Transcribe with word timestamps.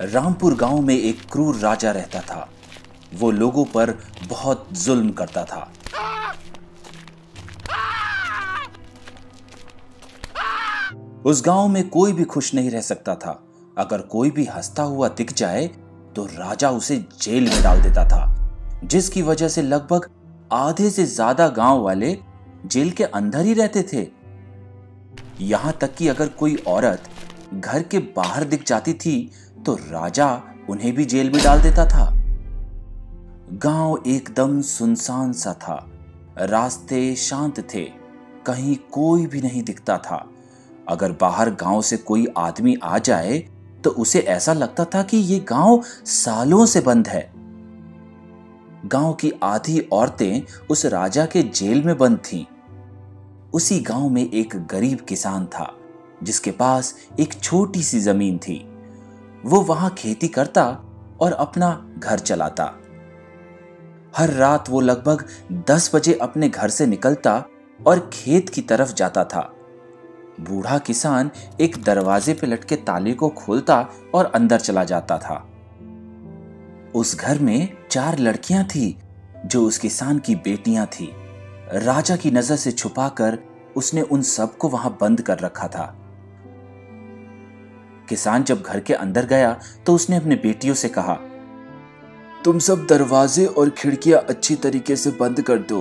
रामपुर 0.00 0.54
गाँव 0.54 0.80
में 0.80 0.94
एक 0.94 1.20
क्रूर 1.32 1.56
राजा 1.56 1.90
रहता 1.90 2.20
था। 2.20 2.48
वो 3.14 3.30
लोगों 3.30 3.64
पर 3.64 3.90
बहुत 4.28 4.68
जुल्म 4.74 5.10
करता 5.10 5.44
था। 5.44 5.70
उस 11.24 11.42
गाँव 11.46 11.68
में 11.68 11.88
कोई 11.88 12.12
भी 12.12 12.24
खुश 12.24 12.52
नहीं 12.54 12.70
रह 12.70 12.80
सकता 12.80 13.14
था। 13.14 13.42
अगर 13.78 14.00
कोई 14.02 14.30
भी 14.30 14.44
हंसता 14.46 14.82
हुआ 14.82 15.08
दिख 15.08 15.32
जाए 15.32 15.66
तो 16.16 16.24
राजा 16.26 16.70
उसे 16.70 16.96
जेल 17.22 17.48
में 17.48 17.62
डाल 17.62 17.80
देता 17.82 18.04
था, 18.08 18.80
जिसकी 18.84 19.22
वजह 19.22 19.48
से 19.48 19.62
लगभग 19.62 20.08
आधे 20.52 20.90
से 20.90 21.04
ज़्यादा 21.06 21.48
गाँव 21.48 21.82
वाले 21.82 22.16
जेल 22.66 22.90
के 22.90 23.04
अंदर 23.04 23.44
ही 23.44 23.54
रहते 23.54 23.82
थे। 23.92 24.06
यहाँ 25.40 25.72
तक 25.80 25.94
कि 25.94 26.08
अगर 26.08 26.28
कोई 26.28 26.56
औरत 26.66 27.08
घर 27.54 27.82
के 27.82 27.98
बाहर 28.16 28.44
दिख 28.44 28.66
जाती 28.66 28.94
थी 28.94 29.30
तो 29.66 29.74
राजा 29.74 30.42
उन्हें 30.70 30.94
भी 30.94 31.04
जेल 31.04 31.30
में 31.30 31.42
डाल 31.44 31.60
देता 31.60 31.84
था। 31.86 32.12
गाँव 33.52 34.02
एकदम 34.06 34.60
सुनसान 34.62 35.32
सा 35.32 35.52
था। 35.52 35.90
रास्ते 36.38 37.14
शांत 37.16 37.60
थे। 37.74 37.84
कहीं 38.46 38.76
कोई 38.92 39.26
भी 39.26 39.40
नहीं 39.40 39.62
दिखता 39.62 39.98
था। 39.98 40.30
अगर 40.88 41.12
बाहर 41.12 41.50
गाँव 41.50 41.82
से 41.82 41.96
कोई 41.96 42.26
आदमी 42.38 42.76
आ 42.82 42.98
जाए 42.98 43.38
तो 43.84 43.90
उसे 43.90 44.18
ऐसा 44.18 44.52
लगता 44.52 44.84
था 44.84 45.02
कि 45.02 45.16
ये 45.16 45.38
गाँव 45.40 45.82
सालों 46.04 46.66
से 46.66 46.80
बंद 46.80 47.08
है। 47.08 47.32
गाँव 48.86 49.12
की 49.12 49.32
आधी 49.42 49.78
औरतें 49.92 50.42
उस 50.70 50.86
राजा 50.86 51.26
के 51.26 51.42
जेल 51.42 51.82
में 51.82 51.98
बंद 51.98 52.18
थीं। 52.18 52.44
उसी 53.54 53.80
गाँव 53.80 54.08
में 54.08 54.30
एक 54.30 54.66
गरीब 54.66 55.00
किसान 55.00 55.46
था, 55.46 55.72
जिसके 56.22 56.50
पास 56.50 56.94
एक 57.20 57.40
छोटी 57.40 57.82
सी 57.82 58.00
ज़मीन 58.00 58.38
थी। 58.38 58.65
वो 59.46 59.60
वहाँ 59.60 59.90
खेती 59.90 60.28
करता 60.28 60.64
और 61.20 61.32
अपना 61.32 61.90
घर 61.98 62.18
चलाता। 62.18 62.64
हर 64.16 64.30
रात 64.30 64.70
वो 64.70 64.80
लगभग 64.80 65.24
दस 65.68 65.94
बजे 65.94 66.14
अपने 66.14 66.48
घर 66.48 66.68
से 66.68 66.86
निकलता 66.86 67.44
और 67.86 68.10
खेत 68.12 68.48
की 68.48 68.62
तरफ़ 68.62 68.94
जाता 68.94 69.24
था। 69.24 69.52
बूढ़ा 70.40 70.78
किसान 70.78 71.30
एक 71.60 71.82
दरवाजे 71.82 72.34
पे 72.34 72.46
लटके 72.46 72.76
ताले 72.76 73.12
को 73.12 73.28
खोलता 73.28 73.88
और 74.14 74.24
अंदर 74.24 74.60
चला 74.60 74.84
जाता 74.84 75.18
था। 75.18 75.46
उस 76.94 77.18
घर 77.18 77.38
में 77.38 77.68
चार 77.90 78.18
लड़कियाँ 78.18 78.64
थी, 78.64 78.98
जो 79.46 79.62
उस 79.62 79.78
किसान 79.78 80.18
की 80.18 80.34
बेटियाँ 80.34 80.86
थी। 80.86 81.12
राजा 81.72 82.16
की 82.16 82.30
नज़र 82.30 82.56
से 82.56 82.72
छुपाकर 82.72 83.38
उसने 83.76 84.02
उन 84.02 84.22
सबको 84.22 84.68
वहाँ 84.68 84.98
बंद 85.00 85.20
कर 85.20 85.38
रखा 85.38 85.68
था। 85.68 86.05
किसान 88.08 88.44
जब 88.44 88.62
घर 88.62 88.80
के 88.80 88.94
अंदर 88.94 89.26
गया 89.26 89.56
तो 89.86 89.94
उसने 89.94 90.16
अपने 90.16 90.34
बेटियों 90.36 90.74
से 90.74 90.88
कहा, 90.88 91.14
तुम 92.44 92.58
सब 92.58 92.86
दरवाजे 92.86 93.46
और 93.46 93.70
खिड़कियाँ 93.70 94.20
अच्छी 94.20 94.54
तरीके 94.56 94.96
से 94.96 95.10
बंद 95.10 95.40
कर 95.40 95.58
दो 95.70 95.80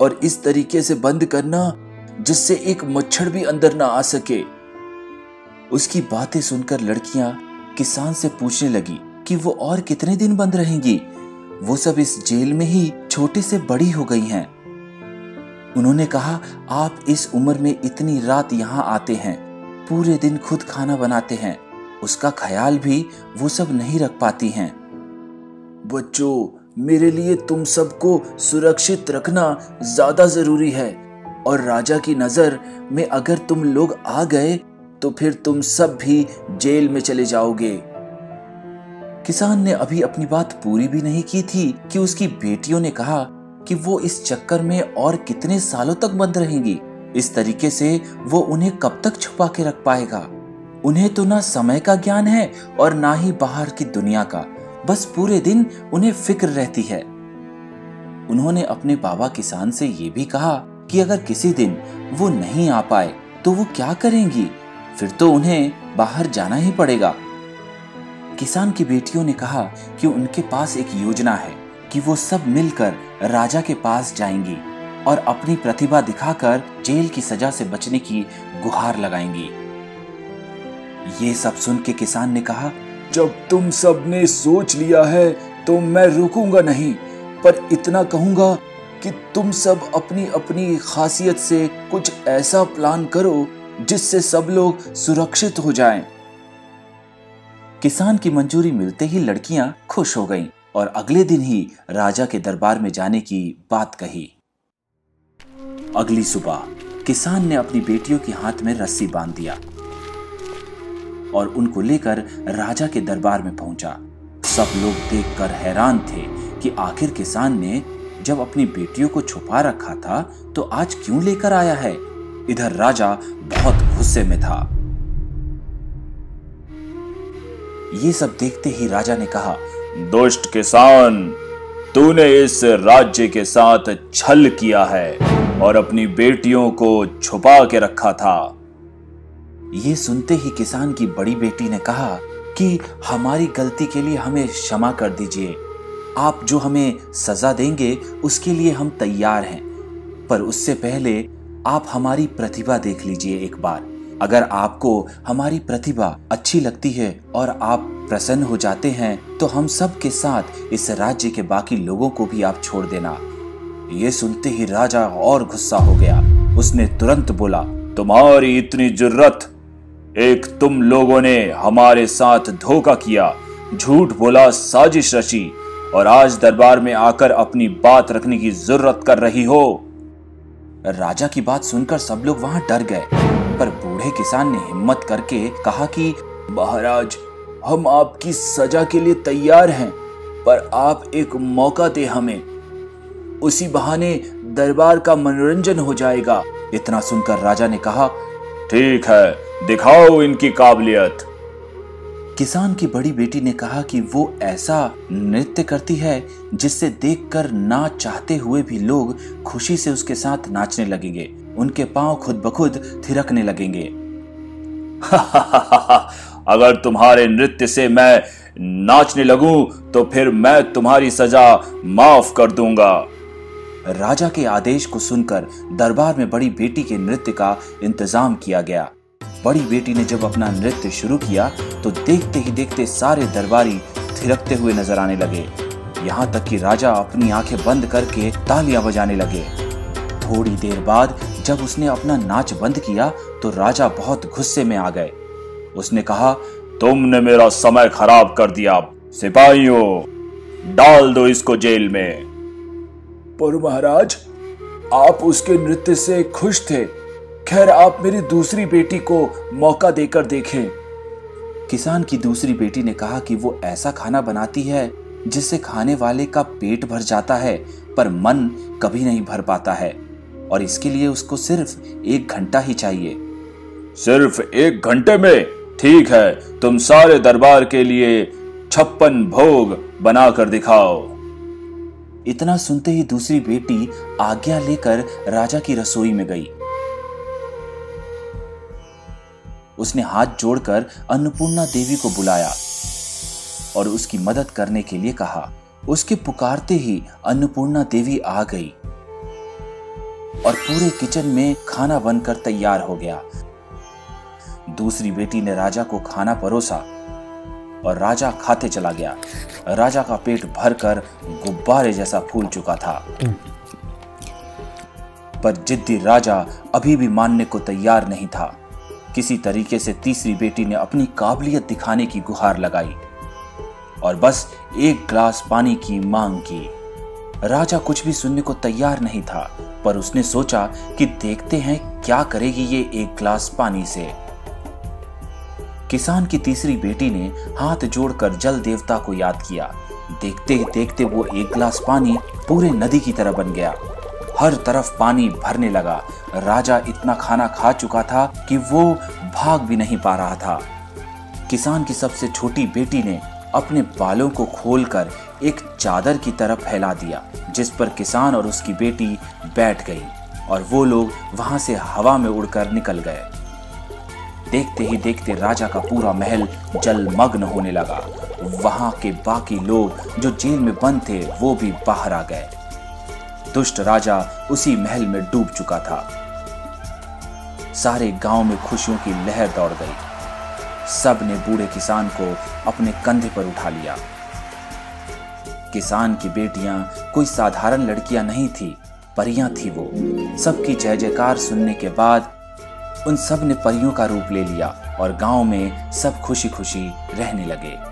और 0.00 0.18
इस 0.24 0.42
तरीके 0.44 0.82
से 0.82 0.94
बंद 0.94 1.24
करना, 1.24 1.72
जिससे 2.20 2.54
एक 2.66 2.84
मच्छर 2.84 3.28
भी 3.28 3.42
अंदर 3.44 3.74
ना 3.74 3.86
आ 3.86 4.00
सके। 4.02 4.42
उसकी 5.72 6.00
बातें 6.00 6.40
सुनकर 6.40 6.80
लड़कियाँ 6.80 7.38
किसान 7.78 8.12
से 8.12 8.28
पूछने 8.40 8.68
लगी 8.68 8.98
कि 9.26 9.36
वो 9.36 9.50
और 9.52 9.80
कितने 9.80 10.16
दिन 10.16 10.36
बंद 10.36 10.56
रहेंगी? 10.56 11.00
वो 11.62 11.76
सब 11.76 11.98
इस 11.98 12.18
जेल 12.26 12.52
में 12.52 12.66
ही 12.66 12.92
छोटे 13.10 13.42
से 13.42 13.58
बड़ी 13.60 13.90
हो 13.90 14.04
गई 14.04 14.20
हैं। 14.20 14.44
उन्होंने 15.76 16.06
कहा, 16.06 16.40
आप 16.70 17.04
इस 17.08 17.28
उम्र 17.34 17.58
में 17.58 17.70
इतनी 17.74 18.20
रात 18.20 18.52
यहाँ 18.52 18.84
आते 18.86 19.14
हैं 19.14 19.36
पूरे 19.92 20.16
दिन 20.16 20.36
खुद 20.38 20.62
खाना 20.62 20.96
बनाते 20.96 21.34
हैं। 21.34 21.56
उसका 22.00 22.30
ख्याल 22.30 22.78
भी 22.78 23.04
वो 23.38 23.48
सब 23.48 23.72
नहीं 23.72 23.98
रख 24.00 24.10
पाती 24.20 24.48
हैं। 24.48 24.68
बच्चों, 25.92 26.58
मेरे 26.78 27.10
लिए 27.10 27.34
तुम 27.48 27.64
सबको 27.64 28.20
सुरक्षित 28.40 29.10
रखना 29.10 29.44
ज़्यादा 29.84 30.26
ज़रूरी 30.26 30.70
है। 30.70 30.90
और 31.46 31.60
राजा 31.60 31.98
की 31.98 32.14
नज़र 32.14 32.58
में 32.92 33.06
अगर 33.06 33.38
तुम 33.38 33.64
लोग 33.64 33.96
आ 34.06 34.24
गए 34.24 34.56
तो 35.02 35.10
फिर 35.10 35.32
तुम 35.34 35.60
सब 35.60 35.96
भी 35.96 36.26
जेल 36.52 36.88
में 36.88 37.00
चले 37.00 37.24
जाओगे। 37.24 37.78
किसान 39.26 39.62
ने 39.62 39.72
अभी 39.72 40.00
अपनी 40.02 40.26
बात 40.26 40.52
पूरी 40.64 40.88
भी 40.88 41.02
नहीं 41.02 41.22
की 41.22 41.42
थी 41.42 41.74
कि 41.92 41.98
उसकी 41.98 42.26
बेटियों 42.26 42.80
ने 42.80 42.90
कहा 42.90 43.26
कि 43.68 43.74
वो 43.74 44.00
इस 44.00 44.24
चक्कर 44.24 44.62
में 44.62 44.80
और 44.80 45.16
कितने 45.16 45.60
सालों 45.60 45.94
तक 45.94 46.14
बंद 46.14 46.38
रहेंगी। 46.38 46.80
इस 47.16 47.34
तरीके 47.34 47.70
से 47.70 48.00
वो 48.18 48.40
उन्हें 48.40 48.76
कब 48.76 49.00
तक 49.04 49.16
छुपा 49.16 49.46
के 49.46 49.64
रख 49.64 49.82
पाएगा? 49.84 50.28
उन्हें 50.84 51.14
तो 51.14 51.24
ना 51.24 51.40
समय 51.40 51.80
का 51.80 51.94
ज्ञान 51.94 52.26
है 52.26 52.52
और 52.80 52.94
ना 52.94 53.14
ही 53.14 53.32
बाहर 53.32 53.70
की 53.70 53.84
दुनिया 53.84 54.24
का। 54.24 54.44
बस 54.86 55.04
पूरे 55.16 55.40
दिन 55.40 55.66
उन्हें 55.94 56.12
फ़िक्र 56.12 56.48
रहती 56.48 56.82
है। 56.82 57.00
उन्होंने 58.30 58.62
अपने 58.62 58.96
बाबा 58.96 59.28
किसान 59.28 59.70
से 59.70 59.86
ये 59.86 60.10
भी 60.10 60.24
कहा 60.24 60.54
कि 60.90 61.00
अगर 61.00 61.16
किसी 61.16 61.52
दिन 61.52 61.76
वो 62.12 62.28
नहीं 62.28 62.70
आ 62.70 62.80
पाए 62.80 63.14
तो 63.44 63.52
वो 63.52 63.66
क्या 63.76 63.92
करेंगी? 63.94 64.50
फिर 64.98 65.10
तो 65.10 65.32
उन्हें 65.32 65.72
बाहर 65.96 66.26
जाना 66.26 66.56
ही 66.56 66.70
पड़ेगा। 66.70 67.14
किसान 68.38 68.70
की 68.70 68.84
बेटियों 68.84 69.24
ने 69.24 69.32
कहा 69.32 69.62
कि 70.00 70.06
उनके 70.06 70.42
पास 70.42 70.76
एक 70.76 70.88
योजना 70.94 71.34
है 71.34 71.54
कि 71.92 72.00
वो 72.00 72.16
सब 72.16 72.46
मिलकर 72.46 72.94
राजा 73.22 73.60
के 73.60 73.74
पास 73.74 74.14
जाएँगी। 74.16 74.56
और 75.06 75.18
अपनी 75.18 75.56
प्रतिभा 75.56 76.00
दिखाकर 76.00 76.62
जेल 76.84 77.08
की 77.08 77.20
सजा 77.20 77.50
से 77.50 77.64
बचने 77.64 77.98
की 77.98 78.26
गुहार 78.62 78.98
लगाएँगी 78.98 79.48
ये 81.26 81.34
सब 81.34 81.54
सुन 81.54 81.78
के 81.78 81.92
किसान 81.92 82.30
ने 82.30 82.40
कहा 82.40 82.70
जब 83.12 83.48
तुम 83.50 83.70
सबने 83.70 84.26
सोच 84.26 84.76
लिया 84.76 85.02
है 85.02 85.30
तो 85.64 85.80
मैं 85.80 86.06
रुकूँगा 86.06 86.60
नहीं 86.60 86.94
पर 87.44 87.68
इतना 87.72 88.02
कहूँगा 88.02 88.54
कि 89.02 89.10
तुम 89.10 89.50
सब 89.50 89.90
अपनी 89.94 90.26
अपनी 90.26 90.76
खासियत 90.76 91.36
से 91.36 91.70
कुछ 91.90 92.12
ऐसा 92.28 92.64
प्लान 92.64 93.06
करो 93.06 93.46
जिससे 93.80 94.20
सब 94.20 94.46
लोग 94.50 94.94
सुरक्षित 94.94 95.58
हो 95.58 95.72
जाएँ। 95.72 96.06
किसान 97.82 98.18
की 98.18 98.30
मंजूरी 98.30 98.70
मिलते 98.72 99.04
ही 99.04 99.18
लड़कियाँ 99.18 99.76
खुश 99.90 100.16
हो 100.16 100.26
गईं 100.26 100.46
और 100.74 100.86
अगले 100.86 101.24
दिन 101.24 101.40
ही 101.40 101.72
राजा 101.90 102.26
के 102.26 102.38
दरबार 102.38 102.78
में 102.78 102.92
जाने 102.92 103.20
की 103.20 103.66
बात 103.70 103.94
कही 103.94 104.41
अगली 105.96 106.22
सुबह, 106.24 106.62
किसान 107.06 107.46
ने 107.46 107.54
अपनी 107.54 107.80
बेटियों 107.80 108.18
के 108.18 108.32
हाथ 108.32 108.62
में 108.62 108.72
रस्सी 108.74 109.06
बाँध 109.06 109.34
दिया 109.34 109.54
और 111.34 111.48
उनको 111.56 111.80
लेकर 111.80 112.18
राजा 112.48 112.86
के 112.86 113.00
दरबार 113.00 113.42
में 113.42 113.56
पहुँचा। 113.56 113.90
सब 114.44 114.72
लोग 114.76 114.94
देखकर 115.10 115.50
हैरान 115.54 115.98
थे 116.08 116.22
कि 116.60 116.74
आखिर 116.78 117.10
किसान 117.10 117.58
ने 117.60 117.82
जब 118.22 118.40
अपनी 118.40 118.64
बेटियों 118.66 119.08
को 119.08 119.20
छुपा 119.20 119.60
रखा 119.60 119.94
था 119.94 120.20
तो 120.56 120.62
आज 120.62 120.94
क्यों 120.94 121.22
लेकर 121.22 121.52
आया 121.52 121.74
है? 121.74 121.92
इधर 122.50 122.72
राजा 122.72 123.12
बहुत 123.52 123.84
गुस्से 123.96 124.22
में 124.22 124.38
था। 124.40 124.60
ये 128.02 128.12
सब 128.12 128.36
देखते 128.40 128.70
ही 128.70 128.88
राजा 128.88 129.16
ने 129.16 129.26
कहा, 129.26 129.56
दुष्ट 130.10 130.52
किसान, 130.52 131.28
तूने 131.94 132.26
इस 132.44 132.60
राज्य 132.64 133.28
के 133.28 133.44
साथ 133.44 133.94
छल 134.14 134.48
किया 134.50 134.84
है। 134.84 135.31
और 135.62 135.76
अपनी 135.76 136.06
बेटियों 136.06 136.70
को 136.70 137.06
छुपा 137.06 137.64
के 137.64 137.78
रखा 137.78 138.12
था। 138.12 138.58
ये 139.74 139.96
सुनते 139.96 140.34
ही 140.34 140.50
किसान 140.50 140.92
की 140.92 141.06
बड़ी 141.06 141.34
बेटी 141.34 141.68
ने 141.68 141.78
कहा 141.78 142.18
कि 142.58 142.78
हमारी 143.06 143.46
गलती 143.46 143.86
के 143.86 144.02
लिए 144.02 144.16
हमें 144.16 144.48
क्षमा 144.48 144.92
कर 144.92 145.10
दीजिए। 145.10 145.54
आप 146.18 146.44
जो 146.44 146.58
हमें 146.58 146.98
सजा 147.12 147.52
देंगे, 147.52 147.98
उसके 148.24 148.50
लिए 148.50 148.70
हम 148.70 148.90
तैयार 148.90 149.44
हैं। 149.44 149.62
पर 150.30 150.40
उससे 150.40 150.74
पहले 150.74 151.28
आप 151.66 151.86
हमारी 151.92 152.26
प्रतिभा 152.26 152.78
देख 152.78 153.06
लीजिए 153.06 153.38
एक 153.38 153.56
बार। 153.62 153.86
अगर 154.22 154.42
आपको 154.42 155.08
हमारी 155.26 155.58
प्रतिभा 155.58 156.18
अच्छी 156.32 156.60
लगती 156.60 156.90
है 156.90 157.20
और 157.34 157.58
आप 157.62 158.06
प्रसन्न 158.08 158.42
हो 158.42 158.56
जाते 158.56 158.90
हैं 158.90 159.38
तो 159.38 159.46
हम 159.46 159.66
सब 159.66 159.98
के 159.98 160.10
साथ 160.10 160.42
इस 160.72 160.90
राज्य 160.90 161.30
के 161.30 161.42
बाकी 161.42 161.76
लोगों 161.76 162.10
को 162.10 162.26
भी 162.26 162.42
आप 162.42 162.60
छोड़ 162.62 162.86
देना। 162.86 163.18
ये 163.90 164.10
सुनते 164.10 164.48
ही 164.48 164.64
राजा 164.64 165.06
और 165.06 165.44
गुस्सा 165.44 165.76
हो 165.76 165.94
गया। 165.94 166.20
उसने 166.58 166.86
तुरंत 166.86 167.32
बोला, 167.32 167.62
तुम्हारी 167.96 168.58
इतनी 168.58 168.88
ज़रूरत। 168.88 169.48
एक 170.18 170.46
तुम 170.60 170.82
लोगों 170.82 171.20
ने 171.20 171.50
हमारे 171.50 172.06
साथ 172.06 172.50
धोखा 172.62 172.94
किया, 172.94 173.32
झूठ 173.74 174.12
बोला 174.12 174.48
साजिश 174.50 175.14
रची, 175.14 175.52
और 175.94 176.06
आज 176.06 176.38
दरबार 176.38 176.80
में 176.80 176.92
आकर 176.94 177.30
अपनी 177.30 177.68
बात 177.68 178.12
रखने 178.12 178.38
की 178.38 178.50
ज़रूरत 178.50 179.00
कर 179.06 179.18
रही 179.18 179.44
हो। 179.44 179.62
राजा 180.86 181.26
की 181.26 181.40
बात 181.40 181.64
सुनकर 181.64 181.98
सब 181.98 182.22
लोग 182.26 182.40
वहाँ 182.40 182.60
डर 182.68 182.82
गए, 182.82 183.02
पर 183.58 183.68
बूढ़े 183.68 184.10
किसान 184.10 184.52
ने 184.52 184.58
हिम्मत 184.58 185.06
करके 185.08 185.48
कहा 185.64 185.86
कि, 185.86 186.14
महाराज, 186.50 187.16
हम 187.66 187.88
आपकी 187.88 188.32
सजा 188.32 188.84
के 188.84 189.00
लिए 189.00 189.14
तैयार 189.14 189.70
हैं, 189.70 189.90
पर 190.46 190.70
आप 190.74 191.04
एक 191.14 191.36
मौका 191.36 191.88
दे 191.88 192.04
हमें। 192.04 192.51
उसी 193.42 193.68
बहाने 193.68 194.14
दरबार 194.54 194.98
का 194.98 195.16
मनोरंजन 195.16 195.78
हो 195.78 195.94
जाएगा। 195.94 196.42
इतना 196.74 197.00
सुनकर 197.00 197.38
राजा 197.38 197.68
ने 197.68 197.78
कहा 197.78 198.08
ठीक 198.70 199.06
है 199.06 199.32
दिखाओ 199.66 200.22
इनकी 200.22 200.50
काबिलियत। 200.50 201.18
किसान 202.38 202.74
की 202.74 202.86
बड़ी 202.86 203.12
बेटी 203.12 203.40
ने 203.40 203.52
कहा 203.52 203.82
कि 203.82 204.00
वो 204.00 204.34
ऐसा 204.42 204.94
नृत्य 205.12 205.62
करती 205.62 205.96
है 205.96 206.22
जिससे 206.54 206.88
देखकर 206.88 207.50
ना 207.50 207.88
चाहते 207.88 208.36
हुए 208.36 208.62
भी 208.62 208.78
लोग 208.78 209.42
खुशी 209.42 209.76
से 209.76 209.90
उसके 209.90 210.14
साथ 210.14 210.48
नाचने 210.50 210.86
लगेंगे। 210.86 211.30
उनके 211.58 211.84
पाँव 211.84 212.14
खुद 212.16 212.42
ब 212.46 212.50
खुद 212.50 213.02
थिरकने 213.08 213.42
लगेंगे। 213.42 213.82
अगर 216.48 216.76
तुम्हारे 216.76 217.26
नृत्य 217.26 217.66
से 217.66 217.88
मैं 217.88 218.22
नाचने 218.86 219.24
लगूं 219.24 219.90
तो 219.90 220.04
फिर 220.04 220.30
मैं 220.30 220.72
तुम्हारी 220.72 221.10
सजा 221.10 221.64
माफ़ 221.84 222.32
कर 222.34 222.52
दूँगा। 222.52 223.06
राजा 223.88 224.28
के 224.28 224.44
आदेश 224.46 224.84
को 224.86 224.98
सुनकर 224.98 225.46
दरबार 225.72 226.16
में 226.16 226.28
बड़ी 226.30 226.48
बेटी 226.50 226.82
के 226.82 226.98
नृत्य 226.98 227.32
का 227.32 227.56
इंतज़ाम 227.82 228.34
किया 228.34 228.60
गया। 228.60 228.90
बड़ी 229.44 229.60
बेटी 229.60 229.94
ने 229.94 230.04
जब 230.04 230.24
अपना 230.24 230.50
नृत्य 230.50 230.90
शुरू 230.90 231.18
किया 231.18 231.48
तो 231.82 231.90
देखते 231.90 232.38
ही 232.38 232.52
देखते 232.52 232.86
सारे 232.86 233.26
दरबारी 233.34 233.78
थिरकते 234.16 234.54
हुए 234.54 234.72
नज़र 234.72 234.98
आने 234.98 235.16
लगे। 235.16 235.44
यहाँ 236.06 236.30
तक 236.32 236.44
कि 236.44 236.56
राजा 236.56 236.90
अपनी 236.90 237.30
आँखें 237.30 237.58
बंद 237.64 237.86
करके 237.86 238.30
तालियाँ 238.46 238.82
बजाने 238.84 239.16
लगे। 239.16 239.44
थोड़ी 240.22 240.50
देर 240.50 240.80
बाद 240.80 241.18
जब 241.44 241.62
उसने 241.64 241.86
अपना 241.86 242.16
नाच 242.16 242.52
बंद 242.52 242.78
किया 242.78 243.08
तो 243.42 243.50
राजा 243.50 243.88
बहुत 243.90 244.26
गुस्से 244.26 244.64
में 244.64 244.76
आ 244.76 244.88
गए। 244.90 245.10
उसने 245.76 246.02
कहा, 246.02 246.32
तुमने 246.80 247.20
मेरा 247.20 247.48
समय 247.48 247.88
खराब 247.88 248.34
कर 248.38 248.50
दिया, 248.50 248.80
सिपाहियों! 249.12 250.02
डाल 250.76 251.12
दो 251.14 251.26
इसको 251.26 251.56
जेल 251.56 251.88
में! 251.88 252.31
पर 253.42 253.56
महाराज 253.56 254.16
आप 254.92 255.18
उसके 255.22 255.52
नृत्य 255.66 255.94
से 255.94 256.22
खुश 256.22 256.70
थे। 256.70 256.84
खैर 257.48 257.70
आप 257.70 257.98
मेरी 258.00 258.20
दूसरी 258.20 258.66
बेटी 258.66 258.98
को 258.98 259.50
मौका 259.54 259.90
देकर 259.90 260.26
देखें। 260.26 260.68
किसान 261.70 262.02
की 262.02 262.18
दूसरी 262.18 262.52
बेटी 262.52 262.82
ने 262.82 262.94
कहा 262.94 263.18
कि 263.18 263.36
वो 263.36 263.60
ऐसा 263.64 263.90
खाना 263.90 264.20
बनाती 264.20 264.62
है 264.62 264.92
जिससे 265.26 265.58
खाने 265.58 265.94
वाले 265.94 266.26
का 266.26 266.42
पेट 266.42 266.84
भर 266.84 266.98
जाता 266.98 267.34
है 267.34 267.56
पर 267.96 268.08
मन 268.08 268.50
कभी 268.82 269.04
नहीं 269.04 269.24
भर 269.24 269.40
पाता 269.40 269.72
है। 269.72 269.96
और 270.50 270.62
इसके 270.62 270.90
लिए 270.90 271.06
उसको 271.06 271.36
सिर्फ़ 271.36 271.76
एक 272.06 272.28
घंटा 272.28 272.58
ही 272.58 272.74
चाहिए। 272.74 273.16
सिर्फ़ 273.96 274.42
एक 274.42 274.82
घंटे 274.84 275.18
में? 275.18 275.46
ठीक 275.80 276.10
है 276.10 276.60
तुम 276.60 276.78
सारे 276.78 277.18
दरबार 277.18 277.64
के 277.64 277.84
लिए 277.84 278.32
छप्पन 278.72 279.24
भोग 279.24 279.78
बनाकर 280.02 280.48
दिखाओ। 280.48 281.11
इतना 282.26 282.56
सुनते 282.56 282.90
ही 282.90 283.02
दूसरी 283.02 283.40
बेटी 283.40 283.88
आज्ञा 284.20 284.58
लेकर 284.58 285.04
राजा 285.28 285.58
की 285.58 285.74
रसोई 285.74 286.12
में 286.12 286.26
गई। 286.26 286.46
उसने 289.78 290.02
हाथ 290.02 290.26
जोड़कर 290.40 290.86
अन्नपूर्णा 291.10 291.64
देवी 291.64 291.96
को 291.96 292.10
बुलाया 292.10 292.52
और 293.76 293.88
उसकी 293.88 294.18
मदद 294.18 294.50
करने 294.50 294.82
के 294.82 294.98
लिए 294.98 295.12
कहा। 295.12 295.50
उसके 295.88 296.14
पुकारते 296.14 296.74
ही 296.74 297.02
अन्नपूर्णा 297.26 297.82
देवी 297.82 298.18
आ 298.18 298.42
गई 298.42 298.68
और 300.46 300.54
पूरे 300.54 300.90
किचन 300.90 301.26
में 301.26 301.54
खाना 301.68 301.98
बनकर 301.98 302.34
तैयार 302.34 302.80
हो 302.80 302.96
गया। 302.96 303.22
दूसरी 304.70 305.10
बेटी 305.10 305.40
ने 305.40 305.54
राजा 305.54 305.82
को 305.82 305.98
खाना 305.98 306.34
परोसा 306.34 306.84
और 307.86 307.98
राजा 307.98 308.30
खाते 308.30 308.68
चला 308.68 308.92
गया। 308.92 309.16
राजा 309.68 310.02
का 310.02 310.16
पेट 310.16 310.46
भरकर 310.46 311.02
गुब्बारे 311.24 311.92
जैसा 311.92 312.20
फूल 312.20 312.46
चुका 312.46 312.76
था। 312.76 313.06
पर 315.44 315.56
जिद्दी 315.56 315.96
राजा 315.98 316.46
अभी 316.74 316.96
भी 316.96 317.08
मानने 317.08 317.44
को 317.44 317.58
तैयार 317.58 318.08
नहीं 318.08 318.26
था। 318.26 318.56
किसी 319.14 319.38
तरीके 319.38 319.78
से 319.78 319.92
तीसरी 319.92 320.34
बेटी 320.34 320.64
ने 320.64 320.74
अपनी 320.74 321.06
काबिलियत 321.18 321.66
दिखाने 321.68 322.06
की 322.06 322.20
गुहार 322.20 322.58
लगाई 322.58 322.94
और 324.02 324.16
बस 324.16 324.46
एक 324.78 325.06
ग्लास 325.08 325.44
पानी 325.50 325.74
की 325.74 326.00
मांग 326.00 326.40
की। 326.40 326.70
राजा 327.44 327.78
कुछ 327.78 328.04
भी 328.04 328.12
सुनने 328.12 328.42
को 328.42 328.54
तैयार 328.54 329.00
नहीं 329.00 329.22
था, 329.22 329.58
पर 329.84 329.96
उसने 329.96 330.22
सोचा 330.22 330.66
कि 330.98 331.06
देखते 331.06 331.56
हैं 331.56 332.02
क्या 332.02 332.22
करेगी 332.22 332.62
ये 332.62 332.90
एक 332.94 333.14
ग्लास 333.16 333.48
पानी 333.58 333.86
से। 333.86 334.31
किसान 335.92 336.26
की 336.26 336.38
तीसरी 336.38 336.76
बेटी 336.76 337.10
ने 337.10 337.24
हाथ 337.58 337.76
जोड़कर 337.76 338.34
जल 338.34 338.60
देवता 338.60 338.96
को 338.98 339.14
याद 339.14 339.42
किया। 339.48 339.64
देखते 340.22 340.54
ही 340.54 340.64
देखते 340.64 341.04
वो 341.04 341.24
एक 341.24 341.46
गिलास 341.46 341.80
पानी 341.86 342.18
पूरे 342.48 342.70
नदी 342.70 343.00
की 343.00 343.12
तरह 343.12 343.32
बन 343.32 343.52
गया। 343.52 343.74
हर 344.40 344.54
तरफ़ 344.54 344.98
पानी 344.98 345.28
भरने 345.28 345.70
लगा। 345.70 346.02
राजा 346.34 346.78
इतना 346.78 347.14
खाना 347.14 347.46
खा 347.46 347.72
चुका 347.72 348.02
था 348.02 348.24
कि 348.48 348.56
वो 348.56 348.94
भाग 349.34 349.60
भी 349.60 349.76
नहीं 349.76 349.96
पा 349.96 350.16
रहा 350.16 350.36
था। 350.36 350.60
किसान 351.50 351.84
की 351.84 351.94
सबसे 351.94 352.28
छोटी 352.28 352.66
बेटी 352.66 353.02
ने 353.02 353.20
अपने 353.54 353.82
बालों 353.82 354.30
को 354.30 354.44
खोलकर 354.44 355.10
एक 355.42 355.60
चादर 355.80 356.16
की 356.16 356.32
तरफ़ 356.32 356.60
फैला 356.60 356.94
दिया, 356.94 357.22
जिस 357.50 357.70
पर 357.70 357.88
किसान 357.88 358.34
और 358.34 358.46
उसकी 358.46 358.72
बेटी 358.72 359.18
बैठ 359.56 359.86
गई 359.86 360.02
और 360.50 360.62
वो 360.62 360.84
लोग 360.84 361.10
वहाँ 361.34 361.58
से 361.58 361.74
हवा 361.74 362.18
में 362.18 362.30
उड़कर 362.30 362.72
निकल 362.72 362.98
गए। 362.98 363.24
देखते 364.52 364.84
ही 364.84 364.96
देखते 364.96 365.34
राजा 365.34 365.68
का 365.68 365.80
पूरा 365.80 366.12
महल 366.12 366.48
जलमग्न 366.82 367.42
होने 367.42 367.72
लगा। 367.72 368.00
वहाँ 368.42 368.90
के 369.02 369.10
बाकी 369.12 369.56
लोग 369.56 370.20
जो 370.20 370.30
जेल 370.30 370.58
में 370.58 370.74
बंद 370.74 371.00
थे, 371.08 371.18
वो 371.40 371.54
भी 371.54 371.72
बाहर 371.86 372.12
आ 372.12 372.22
गए। 372.22 372.48
दुष्ट 373.54 373.80
राजा 373.80 374.48
उसी 374.50 374.76
महल 374.76 375.06
में 375.06 375.22
डूब 375.22 375.48
चुका 375.48 375.78
था। 375.78 376.08
सारे 377.74 378.12
गाँव 378.12 378.44
में 378.44 378.62
खुशियों 378.62 378.98
की 378.98 379.10
लहर 379.10 379.48
दौड़ 379.48 379.72
गई। 379.72 379.94
सबने 380.88 381.34
बूढ़े 381.34 381.66
किसान 381.66 382.08
को 382.08 382.36
अपने 382.66 382.92
कंधे 382.92 383.28
पर 383.28 383.44
उठा 383.44 383.68
लिया। 383.68 383.96
किसान 385.72 386.14
की 386.14 386.28
बेटियाँ 386.28 386.94
कोई 387.14 387.24
साधारण 387.24 387.82
लड़कियाँ 387.82 388.24
नहीं 388.24 388.48
थी, 388.48 388.78
परियाँ 389.16 389.50
थी 389.50 389.70
वो। 389.70 389.90
सबकी 390.38 390.74
जय 390.74 390.96
जयकार 390.96 391.36
सुनने 391.36 391.74
के 391.74 391.88
बाद 391.88 392.41
उन 393.06 393.16
सबने 393.16 393.54
परियों 393.54 393.92
का 393.92 394.04
रूप 394.04 394.26
ले 394.32 394.44
लिया 394.44 394.96
और 395.00 395.16
गाँव 395.16 395.44
में 395.44 395.92
सब 395.92 396.20
खुशी 396.20 396.48
खुशी 396.48 396.92
रहने 397.14 397.44
लगे। 397.46 397.91